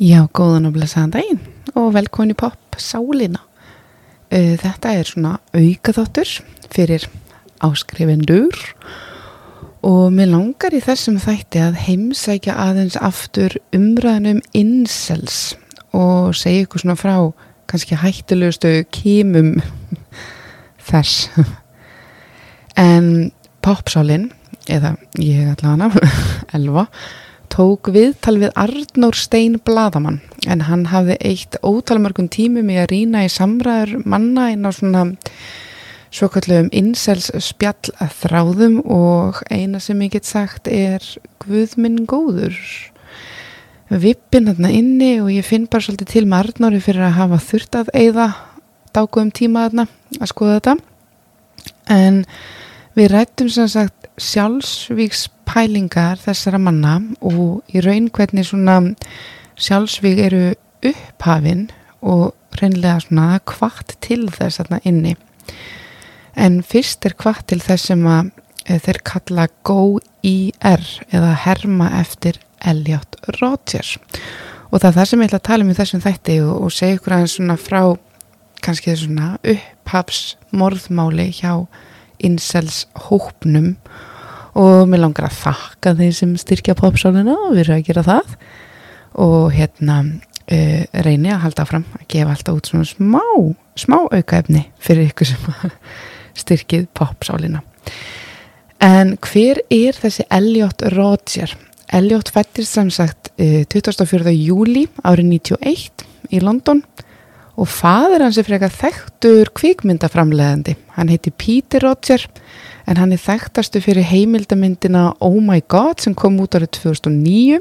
Já, 0.00 0.22
góðan 0.32 0.64
og 0.64 0.78
blessaðan 0.78 1.10
daginn 1.12 1.40
og 1.76 1.90
velkomin 1.92 2.32
í 2.32 2.36
pop 2.40 2.78
sálina. 2.80 3.42
Uh, 4.32 4.56
Þetta 4.56 4.94
er 4.96 5.10
svona 5.10 5.32
aukaþáttur 5.52 6.30
fyrir 6.72 7.04
áskrifendur 7.60 8.56
og 9.84 10.08
mér 10.16 10.32
langar 10.32 10.72
í 10.72 10.80
þessum 10.80 11.18
þætti 11.20 11.60
að 11.66 11.78
heimsækja 11.84 12.56
aðeins 12.64 12.96
aftur 12.96 13.58
umræðanum 13.76 14.40
incels 14.56 15.54
og 15.92 16.32
segja 16.32 16.64
ykkur 16.64 16.86
svona 16.86 16.96
frá 16.96 17.14
kannski 17.68 18.00
hættulegustu 18.00 18.72
kímum 18.96 19.58
þess. 20.88 21.28
En 22.80 23.34
popsálin, 23.60 24.30
eða 24.64 24.96
ég 25.20 25.52
allavega, 25.58 26.08
Elva, 26.56 26.88
tók 27.60 27.90
viðtal 27.92 28.38
við 28.40 28.54
Arnór 28.56 29.16
Stein 29.18 29.58
Bladamann 29.60 30.20
en 30.48 30.62
hann 30.64 30.86
hafði 30.88 31.18
eitt 31.28 31.58
ótalmörgum 31.60 32.30
tímum 32.32 32.70
í 32.72 32.78
að 32.80 32.92
rýna 32.94 33.26
í 33.26 33.32
samræður 33.32 34.06
manna 34.08 34.46
inn 34.54 34.64
á 34.64 34.72
svona 34.72 35.02
svo 36.08 36.30
kallum 36.32 36.70
incels 36.72 37.28
spjall 37.44 37.92
að 38.00 38.14
þráðum 38.22 38.78
og 38.88 39.42
eina 39.52 39.80
sem 39.82 40.00
ég 40.06 40.14
get 40.14 40.28
sagt 40.28 40.70
er 40.72 41.04
Guðminn 41.44 42.06
góður 42.08 42.56
vippin 43.90 44.48
þarna 44.48 44.72
inni 44.72 45.12
og 45.20 45.28
ég 45.34 45.44
finn 45.44 45.68
bara 45.68 45.84
svolítið 45.84 46.14
til 46.14 46.24
með 46.30 46.46
Arnóri 46.46 46.80
fyrir 46.80 47.10
að 47.10 47.18
hafa 47.18 47.42
þurft 47.50 47.80
að 47.82 47.92
eigða 47.92 48.28
dágum 48.96 49.34
tíma 49.36 49.66
þarna 49.66 49.86
að 50.16 50.32
skoða 50.32 50.56
þetta. 50.56 50.76
En 51.92 52.24
við 52.96 53.06
rættum 53.12 53.48
sem 53.52 53.68
sagt 53.70 54.08
sjálfsvíkspælingar 54.20 56.16
þessara 56.20 56.58
manna 56.62 57.00
og 57.20 57.62
í 57.70 57.80
raun 57.84 58.10
hvernig 58.14 58.46
svona 58.48 58.76
sjálfsvík 59.60 60.18
eru 60.26 60.54
upphafin 60.86 61.70
og 62.00 62.34
reynlega 62.60 63.00
svona 63.04 63.38
kvart 63.46 63.96
til 64.04 64.28
þess 64.32 64.58
þarna 64.60 64.80
inni. 64.88 65.16
En 66.36 66.62
fyrst 66.64 67.04
er 67.06 67.14
kvart 67.18 67.46
til 67.50 67.60
þess 67.62 67.90
sem 67.90 68.06
að 68.08 68.30
þeir 68.66 69.00
kalla 69.06 69.48
GO-IR 69.66 70.84
eða 71.10 71.32
herma 71.44 71.90
eftir 72.00 72.38
Elliot 72.60 73.16
Rodgers. 73.40 73.98
Og 74.70 74.78
það 74.78 74.90
er 74.90 74.96
það 74.98 75.08
sem 75.10 75.20
ég 75.20 75.30
ætla 75.30 75.40
að 75.40 75.48
tala 75.48 75.64
um 75.64 75.72
í 75.72 75.78
þessum 75.78 76.04
þætti 76.04 76.36
og, 76.44 76.54
og 76.62 76.74
segja 76.74 76.96
ykkur 76.98 77.16
aðeins 77.16 77.36
svona 77.38 77.56
frá 77.58 77.82
kannski 78.60 78.94
svona 78.94 79.28
upphafsmorðmáli 79.40 81.30
hjá 81.40 81.52
incels 82.26 82.84
hópnum 83.08 83.74
og 84.58 84.88
mér 84.90 85.04
langar 85.04 85.28
að 85.28 85.38
þakka 85.44 85.94
þeir 86.00 86.16
sem 86.16 86.32
styrkja 86.40 86.76
popsáluna 86.78 87.36
og 87.46 87.54
við 87.54 87.62
erum 87.64 87.78
að 87.78 87.86
gera 87.86 88.06
það 88.06 88.34
og 89.20 89.46
hérna 89.54 89.98
uh, 90.06 90.82
reyni 91.06 91.32
að 91.32 91.42
halda 91.46 91.66
fram 91.68 91.86
að 91.98 92.06
gefa 92.14 92.34
alltaf 92.34 92.58
út 92.58 92.70
svona 92.70 92.88
smá, 92.88 93.22
smá 93.78 93.98
aukaefni 94.06 94.66
fyrir 94.82 95.10
ykkur 95.10 95.30
sem 95.30 95.74
styrkið 96.42 96.88
popsálina 96.96 97.62
en 98.82 99.16
hver 99.26 99.62
er 99.70 99.98
þessi 99.98 100.26
Elliot 100.32 100.86
Rodger? 100.96 101.52
Elliot 101.90 102.30
fættist 102.32 102.74
sem 102.74 102.90
sagt 102.94 103.32
uh, 103.36 103.62
24. 103.70 104.34
júli 104.34 104.86
árið 105.02 105.32
91 105.36 106.06
í 106.30 106.42
London 106.42 106.82
og 106.82 107.06
fadur 107.68 108.22
hans 108.24 108.38
er 108.40 108.46
frekar 108.46 108.72
þekktur 108.72 109.50
kvikmyndaframleðandi. 109.58 110.76
Hann 110.96 111.10
heiti 111.12 111.32
Peter 111.34 111.82
Rodger 111.84 112.24
en 112.88 112.96
hann 112.96 113.12
er 113.12 113.20
þekktastu 113.20 113.82
fyrir 113.84 114.06
heimildamyndina 114.08 115.10
Oh 115.20 115.36
My 115.44 115.60
God 115.68 116.00
sem 116.00 116.14
kom 116.16 116.38
út 116.40 116.56
árið 116.56 116.72
2009. 116.78 117.60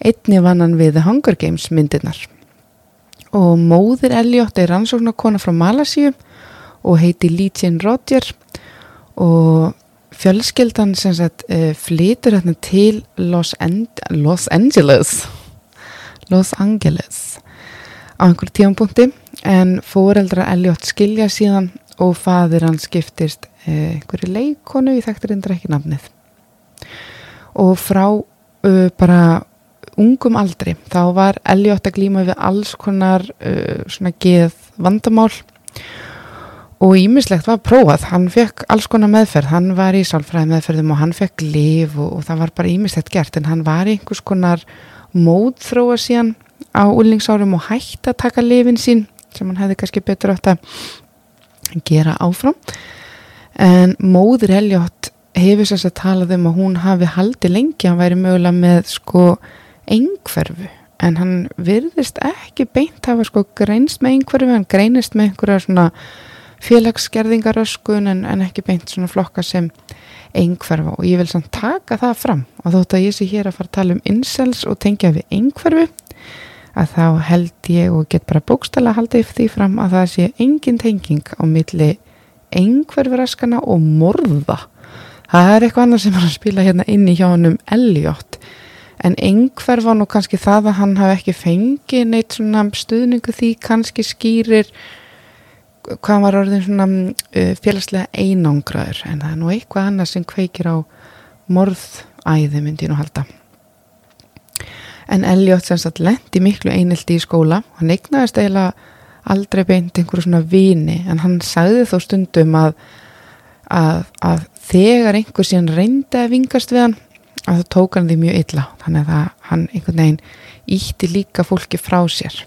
Einni 0.00 0.40
vann 0.44 0.64
hann 0.64 0.78
við 0.80 0.94
The 0.96 1.04
Hunger 1.04 1.36
Games 1.36 1.68
myndinar. 1.74 2.16
Og 3.36 3.58
móðir 3.60 4.14
Elliot 4.16 4.56
er 4.58 4.72
rannsóknarkona 4.72 5.42
frá 5.42 5.52
Malasíu 5.52 6.14
og 6.86 6.96
heiti 7.02 7.28
Lee 7.28 7.52
Jane 7.52 7.82
Rodger 7.84 8.24
og 9.18 9.74
fjölskyldan 10.14 10.94
sem 10.96 11.12
sagt 11.18 11.44
uh, 11.52 11.74
flytur 11.76 12.38
hérna 12.38 12.54
til 12.64 13.02
Los, 13.18 13.54
An 13.60 13.86
Los 14.10 14.48
Angeles 14.48 15.26
Los 16.30 16.54
Angeles 16.58 17.38
á 18.18 18.26
einhverjum 18.26 18.54
tímanbúndi 18.58 19.08
en 19.46 19.78
fóreldra 19.86 20.48
Elliot 20.52 20.86
skilja 20.86 21.28
síðan 21.30 21.70
og 22.02 22.16
fadir 22.18 22.66
hann 22.66 22.78
skiptist 22.82 23.46
eh, 23.66 23.98
einhverju 23.98 24.30
leikonu, 24.32 24.96
ég 24.98 25.06
þekktir 25.06 25.34
endur 25.34 25.54
ekki 25.54 25.70
nafnið. 25.70 26.10
Og 27.58 27.72
frá 27.80 28.04
uh, 28.14 28.88
bara 28.98 29.22
ungum 29.98 30.36
aldri 30.38 30.76
þá 30.90 31.00
var 31.16 31.40
Elliot 31.48 31.88
að 31.88 31.96
glíma 31.96 32.26
við 32.28 32.36
alls 32.36 32.74
konar 32.78 33.24
uh, 33.38 33.82
svona 33.90 34.14
geð 34.22 34.54
vandamál 34.78 35.32
og 36.78 36.94
ímislegt 36.94 37.48
var 37.48 37.58
prófað, 37.58 38.06
hann 38.12 38.28
fekk 38.30 38.62
alls 38.70 38.86
konar 38.90 39.10
meðferð, 39.10 39.50
hann 39.50 39.72
var 39.78 39.96
í 39.98 40.04
sálfræði 40.06 40.52
meðferðum 40.52 40.92
og 40.94 41.00
hann 41.00 41.14
fekk 41.16 41.42
liv 41.42 41.96
og, 41.98 42.20
og 42.20 42.28
það 42.28 42.44
var 42.44 42.52
bara 42.60 42.70
ímislegt 42.70 43.10
gert 43.14 43.38
en 43.38 43.48
hann 43.50 43.64
var 43.66 43.90
í 43.90 43.96
einhvers 43.96 44.22
konar 44.22 44.62
móðþróa 45.18 45.98
síðan 45.98 46.36
á 46.74 46.84
úlningsárum 46.88 47.54
og 47.58 47.68
hætti 47.68 48.10
að 48.10 48.20
taka 48.24 48.44
lifin 48.44 48.80
sín 48.80 49.06
sem 49.34 49.48
hann 49.48 49.60
hefði 49.60 49.78
kannski 49.80 50.02
betur 50.04 50.34
átt 50.34 50.50
að 50.54 50.58
gera 51.88 52.16
áfram. 52.22 52.56
En 53.58 53.94
móður 53.98 54.54
Elliot 54.58 55.10
hefur 55.38 55.68
þess 55.68 55.88
að 55.88 55.96
talað 56.00 56.34
um 56.38 56.48
að 56.50 56.58
hún 56.58 56.76
hafi 56.82 57.08
haldið 57.14 57.54
lengi, 57.54 57.88
hann 57.88 58.00
væri 58.00 58.18
mögulega 58.18 58.54
með 58.56 58.90
sko 58.94 59.24
einhverfu. 59.90 60.70
En 60.98 61.18
hann 61.20 61.34
virðist 61.62 62.18
ekki 62.26 62.66
beint 62.74 63.06
hafa 63.06 63.26
sko 63.26 63.44
greinst 63.58 64.02
með 64.02 64.16
einhverfu, 64.16 64.50
hann 64.50 64.66
greinist 64.70 65.14
með 65.14 65.30
einhverja 65.30 65.64
svona 65.66 65.86
félagsgerðingaröskun 66.64 68.10
en, 68.10 68.24
en 68.26 68.42
ekki 68.46 68.64
beint 68.66 68.90
svona 68.90 69.10
flokka 69.10 69.44
sem 69.46 69.70
einhverfa. 70.36 70.96
Og 70.98 71.06
ég 71.06 71.20
vil 71.20 71.30
samt 71.30 71.50
taka 71.54 71.98
það 72.00 72.18
fram 72.22 72.44
og 72.64 72.74
þótt 72.74 72.98
að 72.98 73.06
ég 73.06 73.16
sé 73.16 73.28
hér 73.30 73.48
að 73.48 73.58
fara 73.58 73.70
að 73.70 73.76
tala 73.78 73.96
um 73.96 74.04
incels 74.08 74.64
og 74.68 74.78
tengja 74.82 75.14
við 75.14 75.38
einhverfu 75.38 75.88
að 76.78 76.92
þá 76.94 77.06
held 77.28 77.70
ég 77.72 77.94
og 77.94 78.08
get 78.12 78.26
bara 78.28 78.44
bókstala 78.44 78.94
halda 78.94 79.22
yfir 79.22 79.40
því 79.40 79.48
fram 79.54 79.78
að 79.82 79.96
það 79.96 80.10
sé 80.12 80.28
engin 80.38 80.78
tenging 80.78 81.32
á 81.34 81.42
milli 81.48 81.96
einhverfuraskana 82.54 83.60
og 83.64 83.82
morða. 83.82 84.60
Það 85.28 85.50
er 85.54 85.66
eitthvað 85.66 85.84
annað 85.84 86.04
sem 86.04 86.16
að 86.16 86.30
spila 86.32 86.64
hérna 86.64 86.86
inn 86.88 87.08
í 87.10 87.16
hjá 87.18 87.26
hann 87.28 87.50
um 87.50 87.58
Elliot. 87.74 88.38
En 89.04 89.14
einhverfan 89.22 90.02
og 90.02 90.08
kannski 90.10 90.38
það 90.40 90.70
að 90.70 90.78
hann 90.80 90.94
hafi 90.98 91.18
ekki 91.18 91.34
fengið 91.36 92.06
neitt 92.08 92.38
svona 92.38 92.64
stuðningu 92.74 93.34
því 93.34 93.50
kannski 93.62 94.04
skýrir 94.06 94.72
hvað 96.04 96.22
var 96.24 96.38
orðin 96.42 96.64
svona 96.64 96.86
uh, 96.88 97.54
félagslega 97.58 98.08
einangraður 98.12 99.02
en 99.08 99.22
það 99.22 99.32
er 99.32 99.40
nú 99.40 99.50
eitthvað 99.52 99.90
annað 99.90 100.10
sem 100.12 100.26
kveikir 100.28 100.70
á 100.70 100.76
morðæði 101.48 102.62
myndi 102.62 102.86
ég 102.86 102.92
nú 102.92 102.98
halda. 102.98 103.24
En 105.08 105.24
Elliot 105.24 105.64
sem 105.64 105.80
sagt 105.80 106.02
lendi 106.04 106.42
miklu 106.44 106.72
eineldi 106.72 107.16
í 107.16 107.22
skóla. 107.22 107.62
Hann 107.78 107.92
eignaðist 107.94 108.36
eiginlega 108.36 108.74
aldrei 109.28 109.64
beint 109.68 109.96
einhverju 109.96 110.26
svona 110.26 110.42
vini 110.44 111.02
en 111.08 111.22
hann 111.22 111.38
sagði 111.44 111.86
þó 111.88 111.96
stundum 112.04 112.58
að, 112.58 112.74
að, 113.72 114.04
að 114.24 114.44
þegar 114.68 115.20
einhver 115.20 115.48
síðan 115.48 115.72
reyndi 115.76 116.20
að 116.20 116.34
vingast 116.36 116.72
við 116.74 116.84
hann 116.84 116.98
að 117.48 117.62
það 117.62 117.66
tók 117.72 117.96
hann 117.96 118.12
því 118.12 118.20
mjög 118.20 118.38
illa. 118.42 118.68
Þannig 118.84 119.10
að 119.16 119.26
hann 119.48 119.66
einhvern 119.72 120.04
veginn 120.04 120.22
ítti 120.78 121.12
líka 121.14 121.44
fólki 121.48 121.80
frá 121.80 122.02
sér 122.12 122.42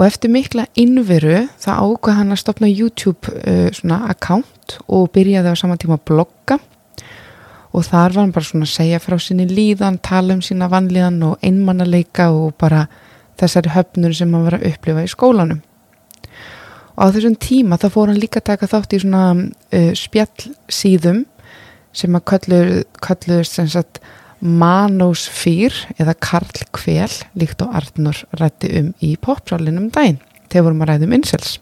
og 0.00 0.06
eftir 0.06 0.32
mikla 0.32 0.64
innveru 0.80 1.42
það 1.60 1.80
ákvað 1.84 2.14
hann 2.16 2.32
að 2.32 2.40
stopna 2.40 2.68
YouTube 2.70 3.28
uh, 3.36 3.68
svona 3.76 4.06
account 4.08 4.78
og 4.88 5.10
byrjaði 5.12 5.52
á 5.52 5.60
saman 5.60 5.80
tíma 5.80 5.98
að 5.98 6.06
blogga 6.08 6.56
og 7.70 7.84
þar 7.84 8.14
var 8.14 8.22
hann 8.22 8.32
bara 8.32 8.48
svona 8.48 8.66
að 8.66 8.72
segja 8.72 9.00
frá 9.02 9.18
sinni 9.20 9.44
líðan, 9.46 10.00
tala 10.02 10.34
um 10.34 10.40
sína 10.42 10.70
vanlíðan 10.72 11.20
og 11.28 11.44
einmannaleika 11.44 12.30
og 12.32 12.54
bara 12.58 12.86
þessari 13.40 13.74
höfnur 13.74 14.16
sem 14.16 14.32
hann 14.32 14.46
var 14.48 14.56
að 14.56 14.70
upplifa 14.72 15.04
í 15.04 15.10
skólanum. 15.12 15.60
Og 16.96 17.04
á 17.04 17.12
þessum 17.14 17.36
tíma 17.40 17.78
þá 17.80 17.86
fór 17.92 18.10
hann 18.10 18.20
líka 18.20 18.40
að 18.40 18.48
taka 18.50 18.70
þátt 18.72 18.96
í 18.96 19.02
svona 19.04 19.22
uh, 19.36 19.92
spjallsíðum 20.00 21.22
sem 21.92 22.16
að 22.16 22.26
kallur 23.04 23.46
sem 23.46 23.68
sagt 23.70 24.00
manósfýr 24.40 25.74
eða 26.00 26.14
karlkvél 26.16 27.12
líkt 27.38 27.64
og 27.64 27.74
Arnur 27.80 28.22
rætti 28.40 28.72
um 28.80 28.92
í 29.04 29.14
popsálinum 29.20 29.90
dæn 29.92 30.20
þegar 30.50 30.66
vorum 30.66 30.84
að 30.84 30.92
ræða 30.92 31.08
um 31.08 31.16
incels. 31.18 31.58